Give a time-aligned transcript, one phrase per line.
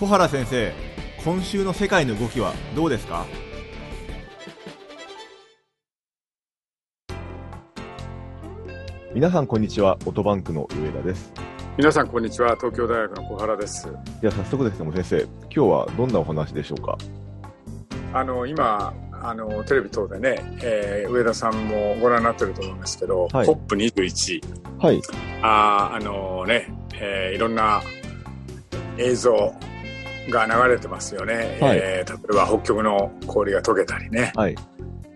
[0.00, 0.72] 小原先生
[1.22, 3.26] 今週の世界の動きはどうですか？
[9.12, 11.30] 皆さんこんにちはオトバンクの上田です。
[11.76, 13.92] 皆さんこんにちは東京大学の小原です。
[14.22, 16.96] では早速ですねもう先生今日はどんなお話でしょうか？
[18.14, 24.40] あの今あのテレビ等でね、えー、上田さんもご覧になってると思うんですけど、はい、COP21、
[24.78, 25.02] はい、
[25.42, 27.82] ああのね、えー、いろんな
[28.96, 29.54] 映像
[30.28, 34.56] が流れてますよね、はい、えー、例えば北極の氷が溶けたりね、はい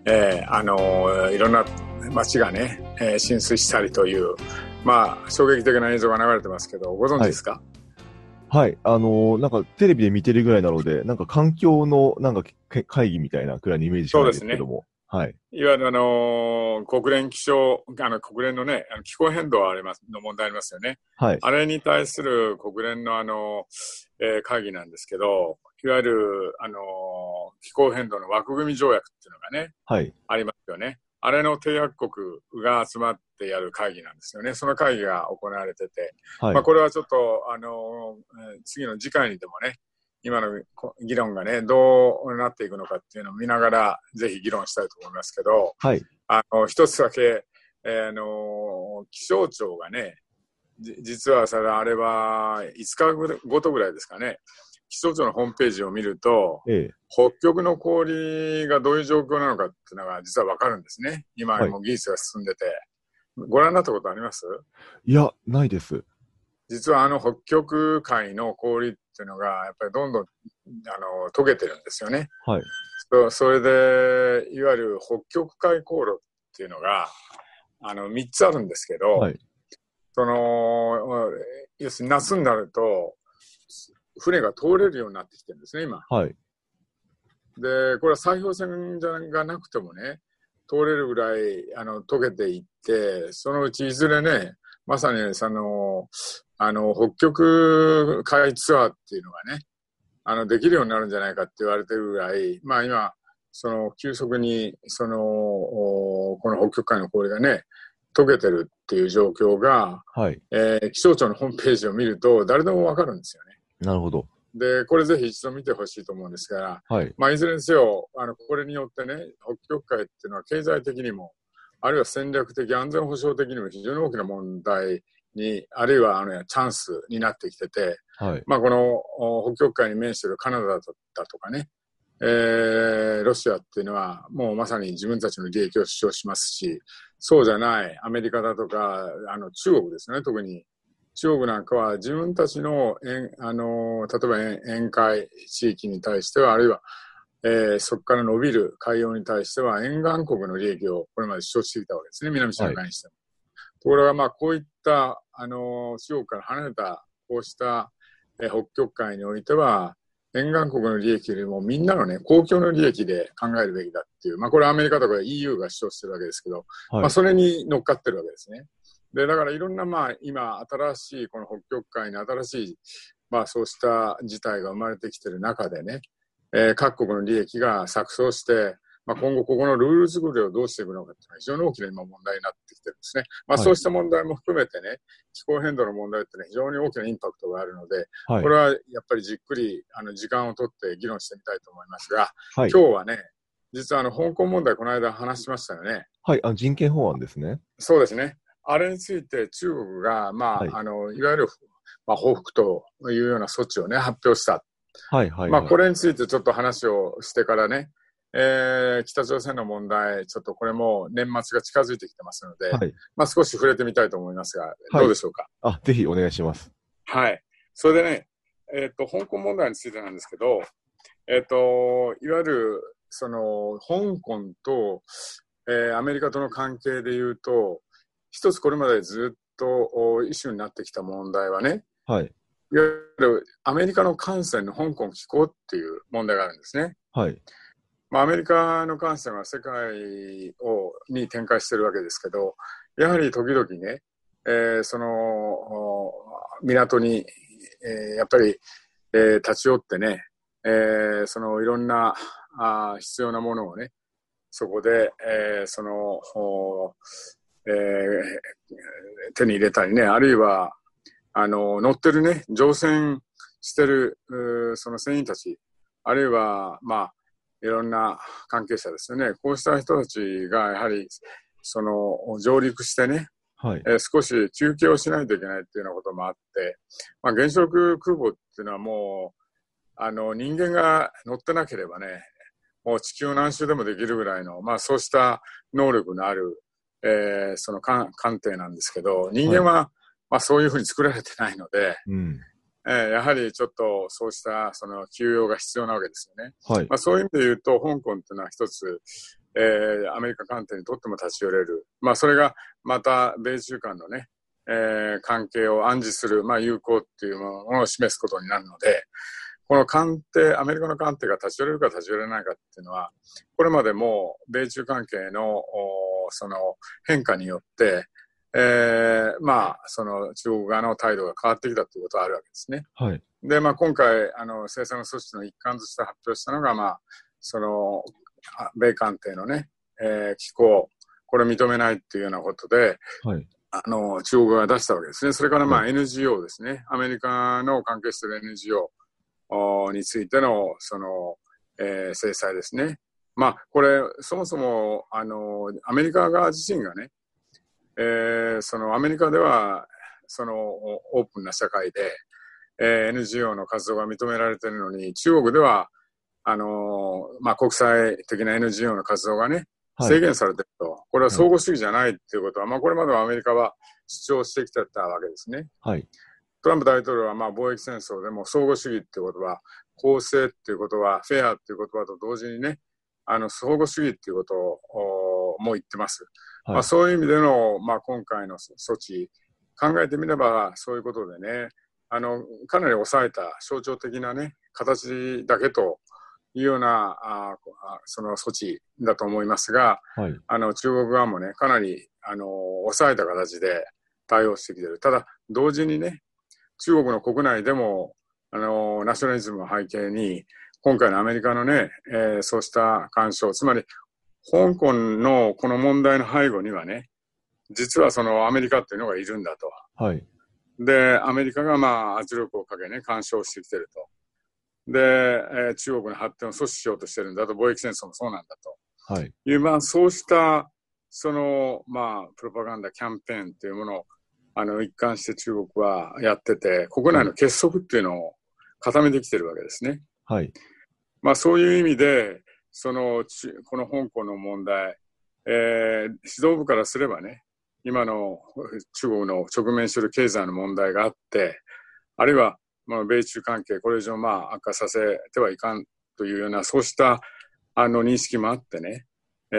[0.07, 1.65] えー、あのいろんな
[2.13, 4.35] 街がね、えー、浸水したりという、
[4.85, 7.61] まあ、衝撃的な映像が流れてますけどご存知ですか、はい、
[8.49, 12.45] はい、あのー、なんかテレビで見てるぐらいなので、なんか環境のなんか
[12.87, 14.85] 会議みたいなくらいのイメージがないですけども。
[15.07, 15.35] はい。
[15.53, 20.99] いわゆるあのー、国連気象、あの、国連のね、あの気候変動あります、の問題ありますよね。
[21.17, 21.39] はい。
[21.41, 23.67] あれに対する国連のあの、
[24.25, 26.81] えー、会議なんですけど、いわゆる、あのー、
[27.61, 30.15] 気候変動の枠組み条約っていうのがね、はい。
[30.29, 30.99] ありますよね。
[31.21, 34.55] あれの締約国が集まってやる会議なんですよね。
[34.55, 39.77] その会議が行われてて、はい、まあこれはちょっと、あのー、次の次回にでもね、
[40.23, 40.49] 今の
[41.07, 46.03] 議論がね、どうなっていくのかっていうのを見ながら、ぜひ議論したいと思いますけど、はい。
[46.29, 47.45] あの、一つだけ、
[47.85, 50.17] えー、あの、気象庁がね、
[50.81, 54.39] 実はそれ、あれは5日ごとぐらいですかね、
[54.89, 61.27] 気象庁のホームページを見ると、ええ、北極の氷がどういう状況なのかっていうのが実はわかるんですね。
[61.37, 62.65] 今も技術が進んでて。
[62.65, 64.47] はい、ご覧になったことあります？
[65.05, 66.05] いや、ないです。
[66.69, 72.29] 実はあの北極海の氷っていうのが、やっぱりどんどんあの溶けてるんですよね。
[72.47, 72.63] はい。
[73.13, 77.09] そそれで、いわゆる北極海航路っていうのが、
[77.81, 79.39] あの、3つあるんですけど、はい、
[80.15, 81.29] その、
[81.79, 83.17] 要するに夏になると、
[84.21, 86.05] 船が通れるようになってきてるんですね、今。
[86.09, 86.29] はい。
[86.29, 90.21] で、これは砕氷船がなくてもね、
[90.69, 94.55] 通れるぐらいあの溶けていって、そのうちいずれね、
[94.87, 96.09] まさにその、
[96.59, 99.59] あの、北極海ツアーっていうのがね、
[100.23, 103.13] あの、できるようになるんじゃないかって言われてるぐらい、まあ今、
[103.51, 107.65] その、急速に、その、この北極海の氷がね、
[108.17, 113.59] 溶けてるっていう状況が、はい、えー、気象庁のホームページを見ると、誰でもわかるんですよね。
[113.81, 114.27] なるほど。
[114.55, 117.13] で、これぜひ一度見てほしいと思うんですが、はい。
[117.19, 121.33] まあ、いずれにせよ、あの、これによってね、北極海っていうのは経済的にも、
[121.81, 125.03] あるいは戦略的、安全保障的にも非常に大きな問題
[125.35, 131.69] に、あるいはあのチャンスになってきてて、はい、まあこの北極海に面しているカナダだとかね、
[132.27, 136.81] えー、ロシアっていうのはもうまさに自分たちの利益を主張しますし、
[137.19, 140.65] そうじゃないアメリカだとか、あの中国ですね、特に。
[141.17, 142.97] 中国なんかは自分たちの、
[143.39, 146.83] あの例えば沿海地域に対しては、あるいは、
[147.45, 153.13] えー、そこから伸びる海洋に対しては沿岸国の利益をこれまで主張してきたわけですね、南シナ海にしても。
[153.13, 153.25] はい
[153.85, 157.93] ところが、まあ、こういった、あの、中国から離れた、こうした、
[158.43, 159.95] え北極海においては、
[160.37, 168.65] 沿岸国の利益よりもみんなのね、公共の利益で考えるべきだっていう、まあ、これはアメリカとか EU が主張してるわけですけど、はい、まあ、それに乗っかってるわけですね。
[169.15, 172.79] で、だからいろんな、まあ、今、新しい、この北極海に新しい、
[173.31, 176.01] まあ、そうした事態が生まれてきてる中でね、
[176.53, 178.77] えー、各国の利益が錯綜して、
[179.07, 183.25] まあ、今後ここのルール作りをどうしていくのかっていうのは非常に大きな今問題になってきてるんですね。
[183.47, 184.99] まあ、そうした問題も含めてね、
[185.33, 193.19] 気候変動の問題ってね、非常に大きなインパクトがあるので、はい、これはやっぱりじっくりあの時間をとって議論してみたいと思いますが、はい、今日はね、
[193.73, 196.07] 実はあの香港問題、この間話しましたよね。
[196.23, 197.61] はい、あ人権法案ですね。
[197.79, 198.39] そうですね。
[198.65, 201.49] あれについて中国が、まあ、はい、あの、いわゆる、
[202.07, 204.65] まあ、報復というような措置をね、発表した。
[205.11, 207.91] はい、はい、まあ、これについてちょっと話をしてからね、
[208.37, 215.47] えー、北朝鮮の問題、ちょっとこれも年末が近づいてきてますので、はい、まあ少し触れてみたいと思いますが、どうでしょうか？
[215.63, 216.73] あ、ぜひお願いします。
[217.05, 217.41] はい。
[217.75, 218.29] それでね、
[218.75, 220.63] えっ、ー、と、香港問題についてなんですけど、
[221.29, 225.03] えっ、ー、と、いわゆる、その、香港と、
[225.69, 227.81] えー、アメリカとの関係で言うと、
[228.31, 232.25] 一つこれまでずっとイシューになってきた問題はね、はい。
[232.25, 232.33] いわ
[232.73, 236.97] ゆるアメリカの艦船の香港寄港っていう問題があるんですね。
[237.13, 237.41] はい。
[238.15, 239.75] まあ、アメリカの艦船は世界
[240.61, 242.55] をに展開してるわけですけど、
[242.97, 244.03] やはり時々ね、
[244.47, 246.13] えー、その
[246.63, 247.27] 港に、
[247.85, 248.57] えー、やっぱり、
[249.13, 250.23] えー、立ち寄ってね、
[250.65, 252.15] えー、そのいろんな
[252.57, 253.91] あ必要なものをね、
[254.49, 256.21] そこで、えー、その、
[257.67, 260.71] えー、手に入れたりね、あるいは、
[261.33, 263.19] あの、乗ってるね、乗船
[263.61, 264.19] してる、
[264.77, 265.59] その船員たち、
[266.05, 267.15] あるいは、まあ、
[267.65, 268.19] いろんな
[268.49, 269.33] 関係者ですよね。
[269.43, 271.09] こうした人たちが、やはり、
[271.63, 273.83] その、上陸してね、はい。
[273.87, 276.77] えー、少し休憩をしないといけないっていうようなこともあって、
[277.23, 279.43] まあ、原子力空母っていうのはもう、
[279.97, 282.07] あの、人間が乗ってなければね、
[282.85, 286.63] もう地球何周でもできるぐらいの、まあそうした能力のある、
[287.03, 289.87] えー、その艦艇なんですけど、人間は、はい、
[290.29, 292.41] まあそういうふうに作られてないので、うん
[292.87, 296.53] えー、やはりちょっとそうしたその休養が必要なわけですよね。
[296.67, 299.01] はい、まあ、そういう意味で言うと、香港っていうのは一つ、
[299.57, 301.87] えー、アメリカ艦艇にとっても立ち寄れる。
[302.01, 304.29] まあそれがまた米中間のね、
[304.69, 309.05] えー、関係を暗示する、まあ有効っていうものを示すことになるので、
[309.67, 313.11] この艦艇、アメリカの艦艇が立ち寄れるか立ち寄れないかっていうのは、
[313.57, 315.63] これまでも米中関係の
[316.31, 316.57] その
[317.07, 318.05] 変化によって、
[318.57, 322.87] えー、まあ、その中国側の態度が変わってきたということはあるわけですね。
[322.95, 323.23] はい。
[323.43, 327.01] で、まあ、今回、あの、制裁の措置の一環として発表したのが、まあ、
[327.41, 328.05] その、
[328.77, 329.69] 米艦艇のね、
[330.01, 330.89] えー、機構、
[331.27, 333.47] これ認めないっていうようなことで、はい。
[333.71, 335.33] あの、中国側が出したわけですね。
[335.33, 336.85] それからまあ NGO ですね。
[336.89, 338.91] アメリカの関係している NGO。
[339.93, 341.37] についての、その、
[341.79, 342.99] えー、制裁ですね。
[343.37, 347.11] まあ、これ、そもそも、あの、アメリカ側自身がね、
[347.99, 349.87] えー、そのアメリカでは、
[350.27, 352.01] そのオープンな社会で、
[352.81, 355.89] えー、NGO の活動が認められているのに、中国では、
[356.45, 359.65] あのまあ、国際的な NGO の活動がね、
[360.01, 363.75] 制限されていると、はい、これは相互主義じゃないっていうことは、まあ、これまではアメリカは
[364.07, 365.69] 主張してきてたわけですね。
[365.81, 366.07] はい。
[366.63, 369.61] トランプ大統領はまあ貿易戦争でも相互主義っていうことは、
[369.97, 372.79] 公正っていうことは、フェアっていう言葉と同時にね、
[373.27, 374.81] あの、相互主義っていうことを
[375.59, 376.25] もう言ってます。
[376.65, 379.31] はい、まあ、そういう意味での、まあ、今回の措置、
[379.79, 381.69] 考えてみればそういうことでね、
[382.09, 385.99] あの、かなり抑えた象徴的なね、形だけと
[386.55, 387.57] いうような、あ
[388.05, 392.47] その措置だと思いますが、はい、あの、中国側もね、かなり、あの、
[392.85, 393.85] 抑えた形で
[394.27, 394.99] 対応してきてる。
[395.01, 396.23] ただ、同時にね、
[396.79, 398.15] 中国の国内でも、
[398.53, 400.45] あの、ナショナリズムを背景に、
[400.83, 403.85] 今回のアメリカのね、えー、そうした干渉、つまり、
[404.51, 407.09] 香港のこの問題の背後にはね、
[407.71, 409.71] 実はそのアメリカっていうのがいるんだと。
[410.03, 410.25] はい。
[410.79, 414.93] で、アメリカがまあ圧力をかけね、干渉してきてると。
[414.93, 419.15] で、えー、中国の発展を阻止しようとしてるんだと、貿易戦争もそうなんだと。
[419.15, 419.33] はい。
[419.47, 420.71] いう、まあそうした、
[421.11, 424.07] その、まあ、プロパガンダ、キャンペーンっていうものを
[424.57, 428.35] あの、一貫して中国はやってて、国内の結束っていうのを
[428.79, 430.01] 固めてきてるわけですね。
[430.27, 430.53] はい。
[431.23, 432.43] まあ、そういう意味で、
[432.77, 433.25] その、
[433.67, 434.97] この香港の問題、
[435.47, 436.13] えー、指
[436.49, 437.45] 導部からすればね、
[437.85, 438.41] 今の
[438.95, 441.61] 中国の直面している経済の問題があって、
[442.17, 442.57] あるいは、
[442.87, 445.85] まあ、米中関係、これ以上、まあ、悪化させてはいかん
[446.17, 447.21] というような、そうした
[447.77, 449.07] あの認識もあってね、
[449.53, 449.57] え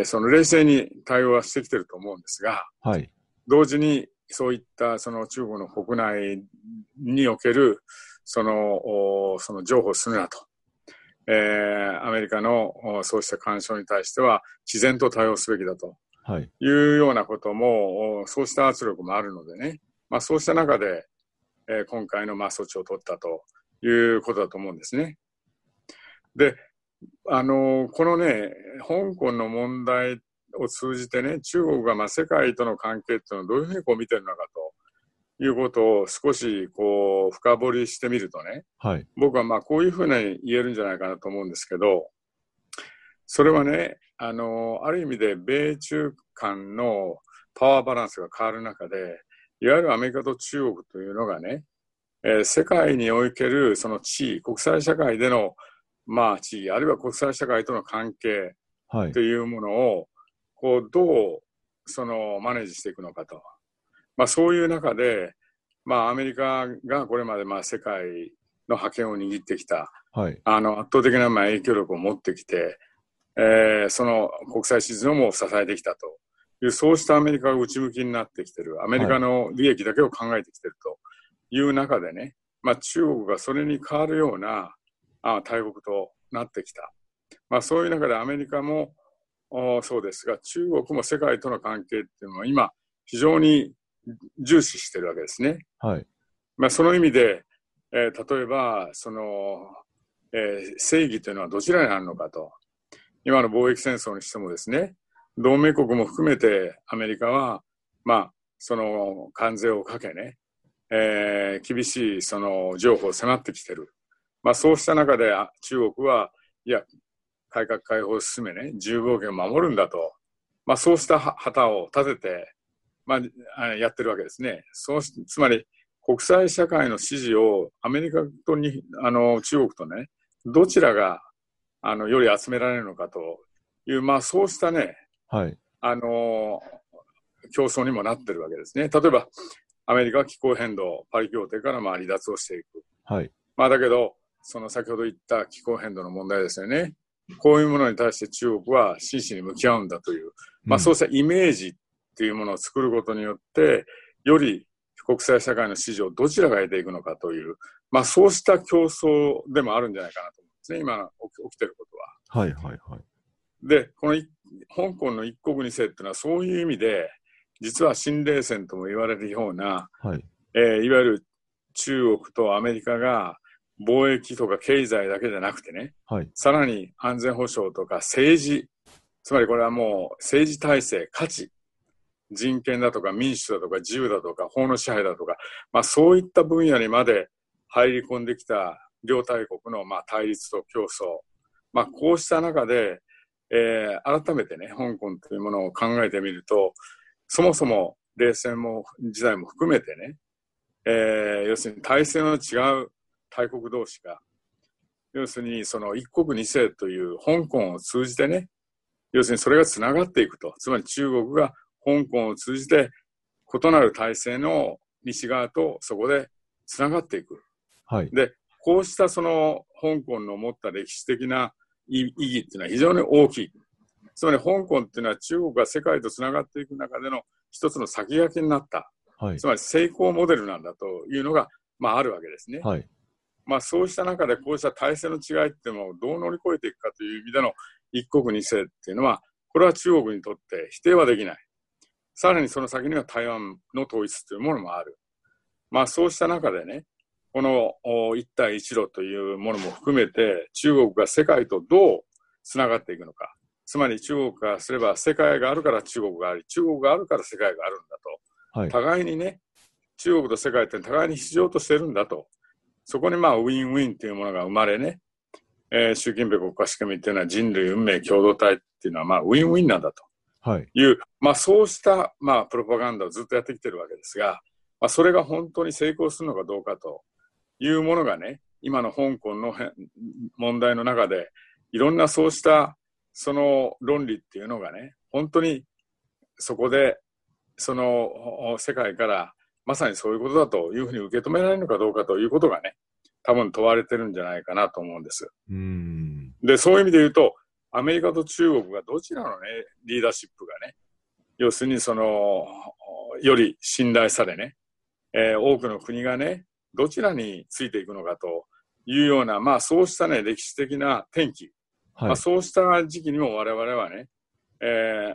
[0.00, 3.10] ー、その冷静に対応はしてきてると思うんですが、はい、
[3.46, 6.42] 同時にそういったその中国の国内
[6.98, 7.82] における
[8.24, 8.80] その
[9.38, 10.46] その譲歩するなと、
[11.28, 15.96] えー、アメリカのそうした干渉に対しては自然と対応すべきだと。
[16.40, 16.50] い。
[16.60, 19.80] うようなことも、そうした圧力もあるのでね、
[20.10, 21.06] まあ、そうした中で、
[21.68, 23.42] えー、今回のまあ措置を取ったと
[23.82, 25.16] いうことだと思うんですね。
[26.34, 26.54] で、
[27.28, 28.52] あのこのね、
[28.86, 30.20] 香港の問題
[30.58, 34.72] を通じてね、中国がまあ世界との関係っていうのをどういうふうにこう見てるのかと
[35.38, 42.08] いうことを少しこう深掘りしてみるとね、はい、僕はまあこういうふうに言えるんじゃないかなと思うんですけど、
[43.26, 47.16] それはね、あの、ある意味で米中間の
[47.54, 49.20] パワーバランスが変わる中で、
[49.60, 51.64] いわゆるアメリカと中国というのがね、
[52.22, 55.54] えー、世界におけるその地位、国際社会での
[56.06, 58.54] まあ地位、あるいは国際社会との関係
[59.12, 60.08] というものを、
[60.54, 61.02] こう、ど
[61.36, 61.42] う、
[61.84, 63.42] その、マネージしていくのかと。
[64.16, 65.34] まあ、そういう中で、
[65.84, 68.32] まあ、アメリカがこれまで、まあ、世界
[68.68, 72.78] の覇権を握ってきた、はい、あの、圧倒的な、まあ、影響力を持ってきて、
[73.36, 76.16] えー、その国際秩序も支えてきたと。
[76.62, 80.98] いう、そうしたアメリカが内向きになってきてる、アメリカの利益だけを考えてきてると。
[81.50, 84.74] いう中でね、まあ、中国がそれに変わるような
[85.22, 86.92] あ大国となってきた。
[87.48, 88.94] まあ、そういう中でアメリカも、
[89.82, 92.70] そうですが、中国も世界との関係っていうのは今、
[93.04, 93.72] 非常に
[94.38, 95.58] 重視してるわけですね。
[95.78, 96.06] はい。
[96.56, 97.42] まあ、その意味で、
[97.92, 99.68] えー、例えば、その、
[100.32, 102.52] えー、正義というのはどちらにあるのかと。
[103.24, 104.94] 今の貿易戦争にしてもですね、
[105.36, 107.62] 同盟国も含めてアメリカは、
[108.04, 110.36] まあ、その関税をかけね、
[110.90, 113.92] えー、厳しいその情報を迫ってきてる。
[114.42, 115.32] まあ、そうした中で
[115.62, 116.30] 中国は、
[116.64, 116.82] いや、
[117.50, 120.14] 改革開放を進めね、自由貿易を守るんだと、
[120.64, 122.55] まあ、そうした旗を立てて、
[123.06, 123.20] ま
[123.56, 124.64] あ、やってるわけですね。
[124.72, 125.66] そうつまり、
[126.02, 130.08] 国際社会の支持をアメリカとにあの中国とね、
[130.44, 131.20] どちらが
[131.82, 133.20] あのより集められるのかと
[133.86, 134.96] いう、まあ、そうしたね、
[135.28, 136.60] はい、あの
[137.52, 138.88] 競争にもなってるわけですね。
[138.88, 139.26] 例えば、
[139.86, 142.84] アメリカは気候変動、パリ協定からまあ離脱をしていく。
[143.04, 143.30] はい。
[143.56, 146.94] まあ、だけど、その先ほど言った気候変動の問題ですよね。
[147.38, 150.30] こういうものに対して中国は真摯に向き合うんだという、
[150.64, 151.74] まあ、そうしたイメージ
[152.16, 153.84] っていうものを作ることによって、
[154.24, 154.66] より
[155.04, 157.56] 国際社会の支持をどちらが得ていくのかという、
[157.90, 161.10] まあ、そうした競争でもあるんじゃないかなと思うんですね、今
[161.50, 162.44] 起きてることは。
[162.44, 163.68] はいはいはい。
[163.68, 164.22] で、この
[164.74, 167.10] 香港の一国二制っていうのはそういう意味で、
[167.60, 171.26] 実は新冷戦とも言われるような、はいえー、いわゆる
[171.74, 173.38] 中国とアメリカが
[173.86, 178.68] 貿易とか経済だけじゃなくてね、はい、さらに安全保障とか政治、
[179.22, 181.50] つまりこれはもう政治体制、価値、
[182.30, 185.36] 人権だとか民主だとか自由だとか法の支配だとか、
[185.72, 187.28] まあ、そういった分野にまで
[187.68, 190.86] 入り込んできた両大国のまあ対立と競争、
[191.72, 193.00] まあ、こうした中で、
[193.50, 196.74] えー、改めてね香港というものを考えてみると
[197.28, 200.16] そもそも冷戦も時代も含めてね、
[200.86, 202.88] えー、要するに体制の違う
[203.30, 204.18] 大国同士が、
[205.12, 208.48] 要するにその一国二制という香港を通じてね、
[209.12, 210.54] 要するにそれがつながっていくと。
[210.58, 211.52] つまり中国が
[211.86, 212.90] 香港を通じて
[213.54, 216.28] 異なる体制の西側とそこで
[216.66, 217.40] つながっていく。
[217.84, 221.52] はい、で、こうしたその香港の持った歴史的な
[221.86, 223.52] 意義っていうのは非常に大きい。
[224.16, 228.90] つまり香港っていうのは中国が世界とつながっていく中での一つの先駆けになった。
[229.18, 232.58] はい、つまり成功モデルなんだというのが、まあ、あるわけですね。
[232.58, 232.88] はい、
[233.44, 237.52] まあ、そうした中でこうした体制の違いっていうのをどう乗り越えていくかという意味での
[237.92, 241.45] 一国二制っていうのは、これは中国にとって否定はできない。
[242.16, 244.98] さらにその先には台湾の統一というものもある。
[245.70, 246.84] まあそうした中でね、
[247.30, 247.74] この
[248.16, 252.00] 一帯一路というものも含めて中国が世界とどう
[252.42, 253.34] つながっていくのか。
[253.66, 257.98] つまり中国からすれば世界があるから中国があり、中国があるから世界があるんだ
[258.54, 258.60] と。
[258.60, 259.40] はい、互いにね、
[259.98, 262.28] 中国と世界って互いに必要としてるんだと。
[262.86, 265.00] そこにまあウィンウィンというものが生まれね、
[265.70, 270.05] えー、習近平国家仕組みっていうのは人類運命共同体っていうのはまあウィンウィンなんだと。
[270.46, 274.40] はい、いう、まあ、そうした、まあ、プロパガンダをずっとやってきてるわけですが、
[274.80, 277.02] まあ、それが本当に成功するのかどうかと
[277.58, 279.52] いうものがね、今の香港の
[280.38, 281.30] 問題の中で、
[281.72, 282.76] いろんなそうした
[283.12, 285.64] その論理っていうのがね、本当に
[286.38, 286.96] そこで、
[287.56, 289.32] その世界から
[289.64, 292.76] まさにそういうことだというふうに受け止められるのかどうかということがね、
[293.24, 295.28] 多分問われてるんじゃないかなと思うんです。
[295.50, 297.34] うんで、そういう意味で言うと、
[297.76, 299.36] アメリカと中国がどちらのね、
[299.84, 300.74] リーダーシップがね、
[301.36, 302.46] 要するにその、
[303.22, 304.56] より信頼されね、
[305.12, 308.46] えー、多くの国がね、どちらについていくのかと
[308.86, 311.50] いうような、まあそうしたね、歴史的な転機、
[311.92, 314.08] はい、まあ、そうした時期にも我々はね、
[314.62, 315.14] え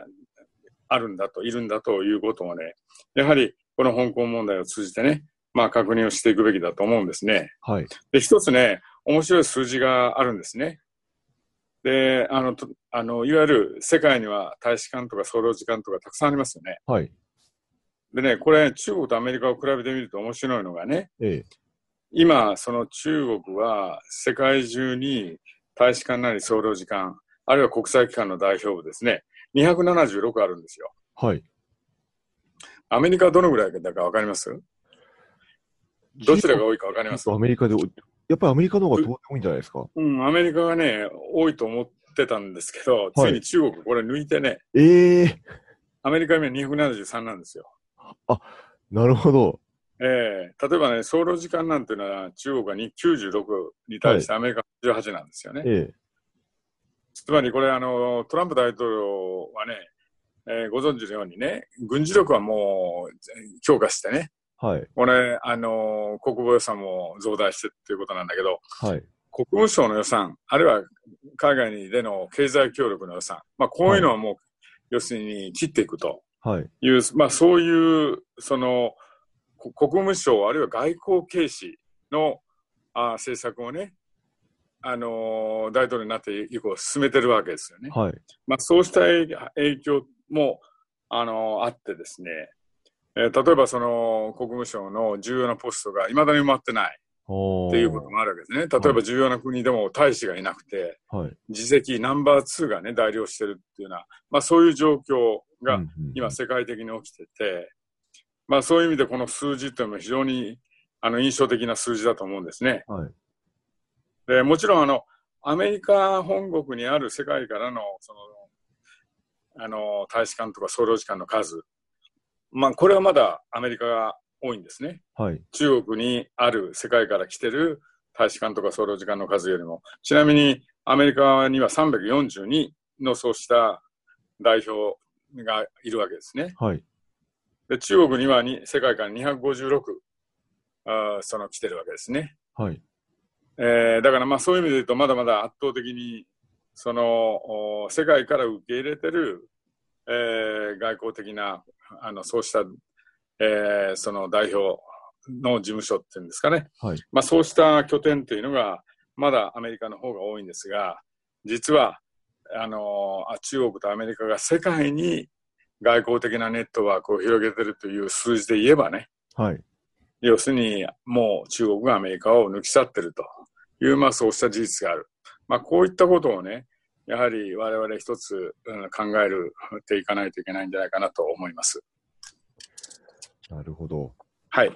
[0.86, 2.76] あるんだと、いるんだということをね、
[3.16, 7.50] やはりこの香港問題を通じてね、まあ確認をしていくべきだと思うんですね。
[7.60, 7.86] はい。
[8.12, 10.78] で、一つね、面白い数字があるんですね。
[11.82, 12.56] で、あの、
[12.90, 16.78] あの、いわゆる世界には大使館とか総領事館とかたくさんありますよね。
[16.86, 17.12] はい。
[18.14, 21.44] でね、これ中国とアメリカを比べてみると面白いのがね、ええ、
[22.12, 25.38] 今、その中国は世界中に
[25.74, 29.24] 大使館なり総領事館、あるいは国際機関の代表部ですね、
[29.56, 30.92] 276あるんですよ。
[31.16, 31.42] はい。
[32.90, 34.60] アメリカはどのぐらいだかわかります？
[36.26, 37.30] どちらが多いかわかります？
[37.30, 37.74] アメリカで
[38.28, 39.86] やっぱりアメリカの方が多いんじゃないですか？
[39.94, 45.36] うん、アメリカがね、多いと思ってたんですけど、ついに中国これ抜いてね、ええー、
[46.02, 47.70] アメリカ今273なんですよ。
[48.26, 48.40] あ、
[48.90, 49.60] なるほど。
[50.00, 52.90] ええー、例えばね、総領事館なんていうのは中国が96
[53.88, 55.60] に対してアメリカ18なんですよね。
[55.60, 55.94] はい、ええ
[57.14, 59.76] つまりこれあの、トランプ大統領はね、
[60.48, 63.16] えー、ご存知のようにね、軍事力はもう
[63.60, 64.32] 強化してね、
[64.62, 64.86] はい。
[64.94, 69.02] これ、あの、国防予算も増大してっていうことなんだけど、はい。
[69.32, 70.82] 国務省の予算、あるいは
[71.36, 74.38] 海外での経済協力の予算、まあ、こういうのはもう、はい、
[74.90, 76.22] 要するに切っていくと
[76.80, 78.92] いう、はい、まあ、そういう、その、
[79.58, 81.78] 国務省、あるいは外交軽視
[82.12, 82.40] の
[82.94, 83.94] あ政策をね、
[84.84, 87.88] あの大統領になって以降進めてるわけですよね。
[87.90, 88.14] はい。
[88.46, 90.60] まあ、そうした影響も、
[91.08, 92.30] あのあってですね、
[93.16, 96.98] えー、例えばその国務省の重要なポストがいまだに埋まってない。
[97.24, 98.66] っていうこともあるわけですね。
[98.66, 105.80] 例えば重要な国でも大使がいなくて、はい、次席ナンバー2がね、代表してるっていうような、まあそういう状況が
[106.14, 107.72] 今世界的に起きてて、
[108.48, 110.58] まあそういう意味でこの数字っていうのは非常に
[111.00, 112.84] あの印象的な数字だと思うんですね。
[112.88, 113.10] はい、
[114.26, 115.04] でもちろんあの、
[115.42, 121.62] アメリカ本国にある世界からのそのあの大使館とか総領事館の数、
[122.52, 125.02] まあ、これはまだアメリカが多いんですね。
[125.14, 127.80] はい、中国にある世界から来てる
[128.14, 129.82] 大使館とか総領事館の数よりも。
[130.02, 133.82] ちなみにアメリカには342のそうした
[134.40, 134.98] 代表
[135.42, 136.54] がいるわけですね。
[136.58, 136.84] はい、
[137.68, 139.80] で中国にはに世界から256
[140.84, 142.36] あその来てるわけですね。
[142.54, 142.80] はい
[143.58, 146.26] えー、だからまあそういう意味で言うとまだまだ圧倒的に
[146.74, 149.48] その世界から受け入れてる、
[150.08, 151.62] えー、外交的な
[152.00, 152.60] あのそうした、
[153.38, 154.80] えー、その代表
[155.28, 156.98] の事務所っていうんですかね、はい。
[157.12, 158.82] まあ、そうした拠点というのが
[159.16, 161.00] まだアメリカの方が多いんですが
[161.44, 161.98] 実は
[162.54, 165.28] あの中国とアメリカが世界に
[165.82, 169.60] 外交的なネットワークを広げてるという数字で言えばね、はい、
[170.20, 173.24] 要するにもう中国がアメリカを抜き去ってると
[173.84, 175.08] いう、まあ、そうした事実がある。
[175.48, 176.66] まあ、こういったことをね、
[177.06, 179.52] やはり我々一つ、うん、考える
[179.86, 181.82] ていかないといけないんじゃないかなと思います。
[183.50, 184.14] なるほど。
[184.50, 184.72] はい。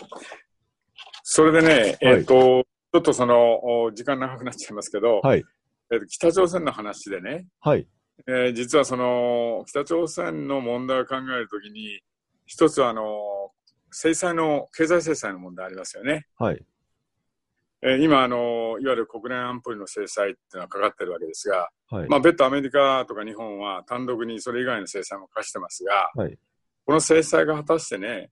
[1.23, 5.45] それでね、はい、えっ、ー、と、ちょっとその、時間長くなっちゃいますけど、はい、
[5.93, 7.87] えーと、北朝鮮の話でね、はい
[8.27, 12.01] えー、実はその、北朝鮮の問題を考えるときに、
[12.47, 13.53] 一つはあの、
[13.91, 16.27] 制裁の、経済制裁の問題ありますよね。
[16.39, 16.65] はい。
[17.83, 26.39] えー、今あの、いわゆる国連安保理の制裁っていうのはかかってるわけですが、はい、まあ別途アメリカとか日本は単独にそれ以外の制裁も課してますが、はい、
[26.85, 28.31] この制裁が果たしてね、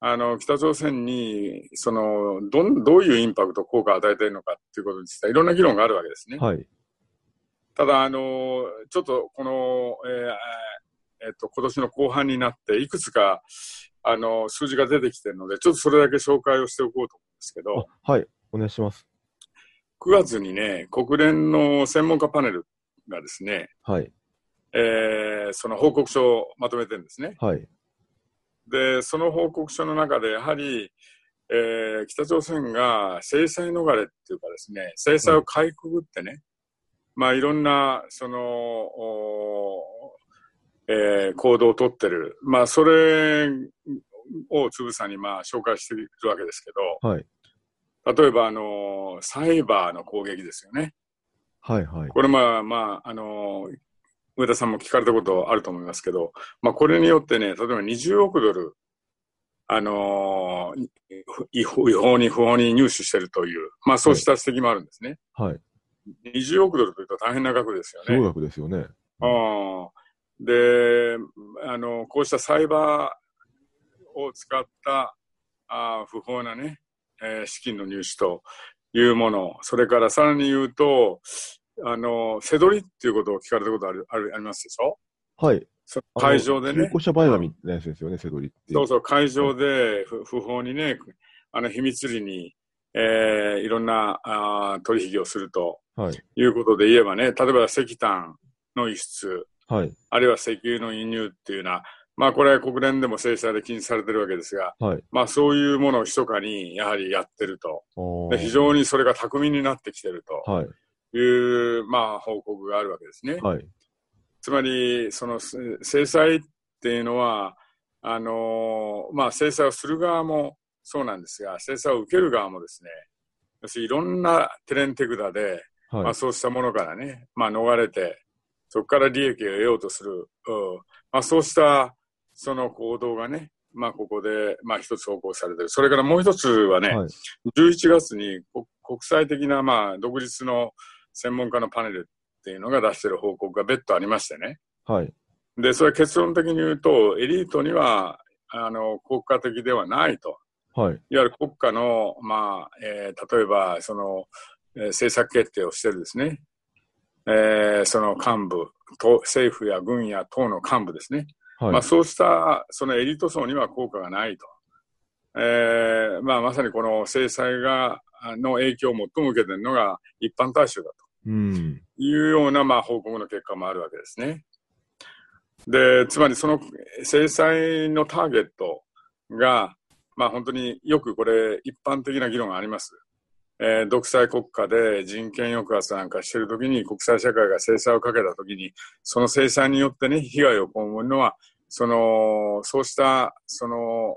[0.00, 6.38] あの、北朝鮮に、その、ど、どういうインパクト、効果を与えているのかっていうことについてはいろんな議論があるわけですね。
[6.38, 6.66] はい。
[7.74, 13.42] ただ、あの、ちょっとこの、えー、えっと、今年の後半になって、いくつか、
[14.02, 17.86] あの、数字が出てきてるので、ちょっとそれだけ紹介をしておこうと思うんですけど。
[18.02, 19.06] はい、お願いします。
[20.00, 22.66] 9月にね、国連の専門家パネル
[23.08, 24.10] がですね、はい。
[24.72, 27.34] えー、その報告書をまとめてるんですね。
[27.38, 27.68] はい。
[28.66, 30.90] で、その報告書の中で、やはり、
[31.50, 36.40] えー、北朝鮮が制裁逃れっていうかですね、制裁をかいくぐってね、はい、
[37.16, 38.38] まあいろんな、その、
[40.88, 42.38] えー、行動をとってる。
[42.42, 43.48] まあそれ
[44.48, 46.70] をつぶさにまあ紹介しているわけですけ
[47.02, 47.26] ど、はい、
[48.06, 50.94] 例えばあの、サイバーの攻撃ですよね。
[51.60, 52.08] はいはい。
[52.08, 53.68] これまあまあ、あの、
[54.36, 56.32] 上田さんも聞かれたことあると思いますけど、
[56.62, 58.74] まあ、これによってね、例えば20億ドル、
[59.66, 60.88] あのー、
[61.52, 65.18] 違法に不法に入手してるという、まあ、そうした指摘もあるんですね。
[65.34, 65.60] はい。
[66.24, 68.24] 20億ドルというと大変な額ですよね。
[68.24, 68.86] 額ですよね。
[69.20, 69.90] あ
[70.40, 71.18] で、
[71.66, 75.14] あの、こうしたサイバーを使った
[75.68, 76.80] あ不法なね、
[77.22, 78.42] えー、資金の入手と
[78.92, 81.20] いうもの、それからさらに言うと、
[81.84, 84.98] あの、せどりっていうことを聞かれたことある、ある、ありますでしょ？
[85.36, 85.66] はい。
[86.14, 86.84] 会場でね。
[86.84, 88.56] 中古車前髪のやつですよね、せどりって。
[88.72, 90.98] そうそう、会場で不,、不法にね、
[91.52, 92.54] あの、秘密裏に、
[92.94, 98.36] えー、いろんなあ取引をすると、はい、いうことで言えばね、例えば石炭
[98.76, 101.82] の輸出、はい、あるいは石油の輸入っていうような、
[102.16, 107.82] まあこれは国連でも制裁で禁止されてるわけですが、はい、まあそういうものを密かにやはりやってると。
[108.30, 110.50] で非常にそれが巧みになってきてると。
[110.50, 110.66] はい。
[111.12, 113.38] いう、まあ、報告があるわけですね。
[113.42, 113.66] はい、
[114.40, 116.40] つまり、その制裁っ
[116.80, 117.56] ていうのは、
[118.02, 122.90] あのまあ、制裁をする側もそうなんですが、制裁を受ける側もですね、
[123.62, 128.24] 要するにいろんなテレンテクダで、はい、まあ、そうしたものからね、まあ、逃れて、
[128.68, 130.76] そこから利益を得ようとする、うん。
[131.10, 131.94] まあ、そうした
[132.42, 135.68] その行動がね、まあ、ここで、まあ、一つ報告されてる。
[135.68, 137.08] それからもう一つはね、はい、
[137.54, 138.40] 11月に
[138.82, 140.70] 国際的な、まあ、独立の
[141.12, 144.58] 専門家のパネルっていうのが出してる報告が別途ありましてね。
[144.86, 145.12] はい。
[145.58, 150.38] で、それ結論的に言うと、エリートには、あの、国家的ではないと。
[150.74, 150.94] はい。
[150.94, 154.24] いわゆる国家の、まあ、えー、例えば、その、
[154.76, 156.40] えー、政策決定をしてるですね。
[157.26, 161.26] えー、その幹部と、政府や軍や党の幹部ですね。
[161.60, 164.46] はい、まあ、そうした、そのエリート層には効果がないと。
[165.36, 168.00] えー、まあ、まさにこの制裁が、
[168.36, 170.96] の影響を最も受けているのが一般大衆だと。
[171.26, 174.44] うん、いうような、まあ、報告の結果もあるわけですね。
[175.66, 176.58] で、つまりその
[177.02, 178.82] 制裁のターゲット、
[179.30, 179.74] が、
[180.16, 182.92] まあ本当によくこれ一般的な議論があります。
[183.62, 191.36] えー、独裁国家で人権抑圧なんかしてるときに国際社会が制裁をかけたときに、その制裁によってね、被害を被るのは、
[191.68, 194.16] その、そうした、その、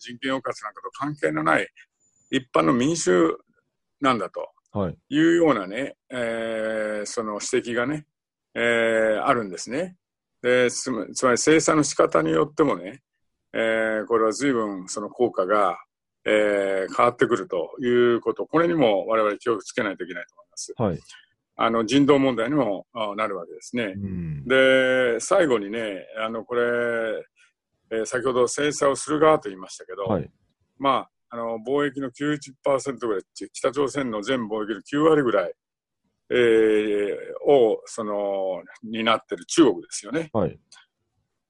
[0.00, 1.68] 人権抑圧なんかと関係のない
[2.32, 3.36] 一般の民衆
[4.00, 4.48] なんだと
[5.10, 8.06] いうようなね、えー、その指摘がね、
[8.54, 9.96] えー、あるんですね。
[10.42, 13.02] でつまり制裁の仕方によってもね、
[13.52, 15.78] えー、これは随分その効果が、
[16.24, 20.74] えー、変わってくるということ、これにも我々気をつけないといけないと思います。
[20.76, 21.00] はい、
[21.56, 23.94] あの人道問題にもなるわけですね。
[23.96, 26.62] うん、で、最後にね、あのこれ、
[27.90, 30.30] えー、先ほど制裁をする側と言いましたけど、はい、
[30.78, 35.52] まあ、あの貿易の90%ぐらい、北朝鮮の全貿易の9割ぐらい、
[36.30, 40.30] えー、をその担っている中国ですよね。
[40.32, 40.58] はい、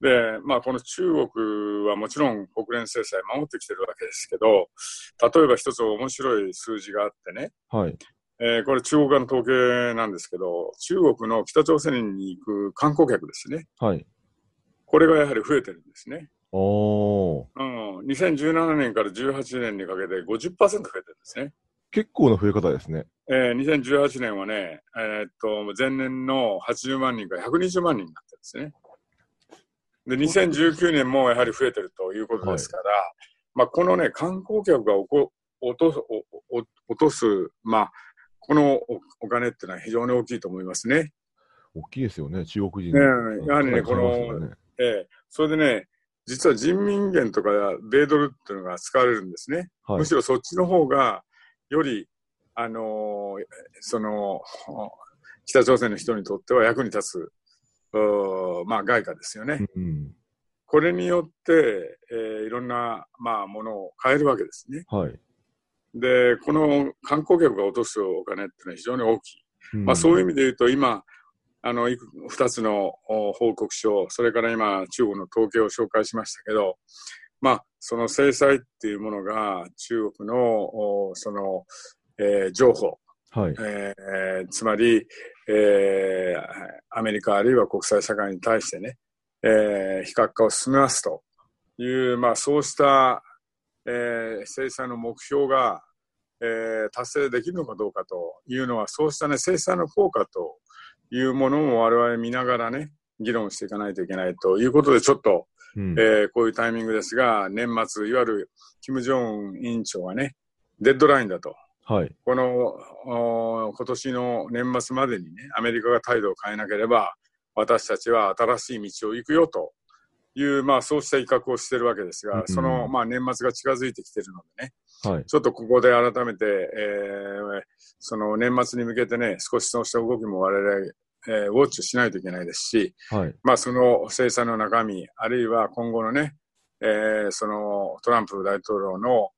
[0.03, 4.69] で、まあ、この中国はもちろん国連制裁守ってきてるわけですけど、
[5.23, 7.97] 例えば一つ面白い数字があってね、はい
[8.41, 13.67] えー、これ中国側の統計なんですけど、中国の北朝鮮に行く観光客ですね。
[13.79, 14.05] はい。
[14.85, 16.29] これがやはり増えてるんですね。
[16.51, 21.53] おうん、2017年から18年にかけて50%増えてるんですね。
[21.93, 23.05] 結構な増え方ですね。
[23.31, 28.73] えー、2018年はね、えー、っと、前年の80万人から120万人になってるんですね。
[30.07, 33.13] で、2019年もやはり増えてるということですから、はい、
[33.55, 35.99] まあ、このね、観光客がおこ落とす、
[36.89, 37.93] 落とす、まあ、
[38.41, 38.81] この
[39.21, 41.13] お金っていうのは非常に大きいと思いますね。
[41.75, 43.01] 大きいですよね、中国人、ね。
[43.47, 45.89] やはりね、この、ね、ええそれでね、
[46.27, 47.51] 実は人民元とか
[47.91, 49.71] 米ドルっていうのが使われるんですね。
[49.85, 51.23] はい、むしろそっちの方が、
[51.71, 52.09] より、
[52.55, 53.45] あのー、
[53.81, 54.43] その、
[55.47, 57.33] 北朝鮮の人にとっては役に立つ
[58.67, 59.67] まあ、外貨ですよね。
[59.77, 60.15] うん、
[60.67, 64.85] これによって、えー、いろんな、まあ、ものを買えるわけですね。
[64.89, 65.19] はい、
[65.95, 69.45] で、この観光客が落とすお金っていうのは非常に大きい。
[69.75, 71.05] うん、まあ、そういう意味で言うと、今、
[71.65, 71.89] あの、
[72.29, 76.77] 二つの報告書、それから今、中国の統計を紹介しましたけど、
[77.41, 81.65] まあ、その制裁っていうものが中国の、その、
[82.19, 82.99] えー、情報、
[83.35, 85.07] はい、えー、つまり、
[85.49, 86.43] えー、
[86.91, 88.99] アメリカあるいは国際社会に対してね、
[89.43, 91.23] えー、非核化を進めますと
[91.79, 93.23] いう、まあ、そうした、
[93.87, 95.83] えー、制裁の目標が、
[96.43, 100.59] えー、達成できるのかどうかというのは、そうした、ね、制裁の効果と
[101.11, 108.51] いうものも我々見ながらね、議論していかないといけないということで、ちょっと、うん、えー、こういうタイミングですが、年末、いわゆる
[108.83, 110.35] 金正恩委員長がね、
[110.81, 117.15] デッドラインだとはい、この今年の年末までにね、アメリカが態度を変えなければ、
[117.55, 119.73] 私たちは新しい道を行くよと
[120.35, 127.63] いう、まあ、そうした威嚇をしているわけですが、うん、その、まあ、年末が近づいてきているのでね、はい、ちょっとここで改めて、えー、
[127.99, 130.93] その年末に向けてね、少しそうした動きも我々、
[131.29, 136.37] えー、ウォッチしないといけないですし、はい、まあ、その制裁の中身、あるいは今後のね、
[136.81, 139.31] えー、そのトランプ大統領の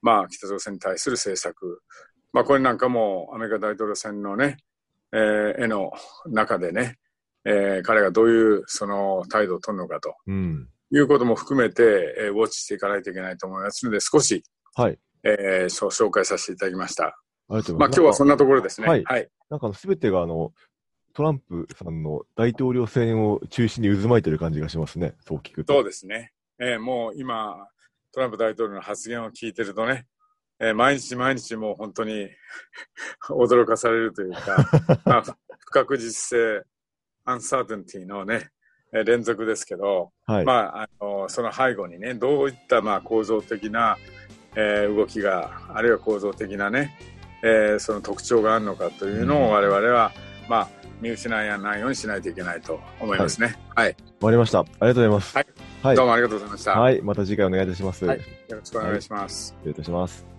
[0.00, 1.82] まあ、北朝鮮に対する政策、
[2.32, 4.56] まあ、これなんかもアメリカ大統領選のね、
[5.12, 5.92] えー、絵の
[6.26, 6.96] 中でね、
[7.44, 11.82] えー、彼がどういうその態度を取るのかと、うん、いうことも含めて、
[12.18, 14.42] えー、ウォッチしていかないといけないと思いますので、少し、
[14.74, 17.18] はいえー、紹介させていただきました。
[17.48, 17.72] あます。
[17.74, 18.88] まあ、今日はそんなところですね。
[18.88, 19.04] はい。
[19.04, 20.52] はい、なんかすべてがあの、
[21.14, 25.74] トランプさんの大統領選を中心に渦巻いてる感じがしますね、そう聞くと。
[25.74, 26.32] そうですね。
[26.58, 27.68] えー、もう今、
[28.12, 30.06] トランプ大統領の発言を聞いてるとね、
[30.60, 32.28] えー、毎日毎日もう本当に
[33.30, 34.68] 驚かされるというか、
[35.04, 35.22] まあ、
[35.58, 36.62] 不確実性、
[37.24, 38.50] アンサーテンティのね、
[38.92, 43.96] 連続ですけど、はい、まあ、あのその背後にね、どういったまあ構造的な、
[44.54, 46.98] えー、動きが、あるいは構造的なね、
[47.42, 50.12] えー、その特徴があるのかというのを我々は、
[50.44, 50.68] うん、まあ、
[51.00, 53.56] 見失いやないようにしないといけないと思いますね。
[53.74, 53.86] はい。
[53.86, 54.60] はい、終わりました。
[54.60, 55.36] ありがとうございます。
[55.36, 55.46] はい
[55.82, 55.96] はい。
[55.96, 56.78] どうもありがとうございました。
[56.78, 57.02] はい。
[57.02, 58.04] また次回お願いいたします。
[58.04, 58.18] はい。
[58.18, 59.46] よろしくお願いします。
[59.58, 60.31] 失礼いたします。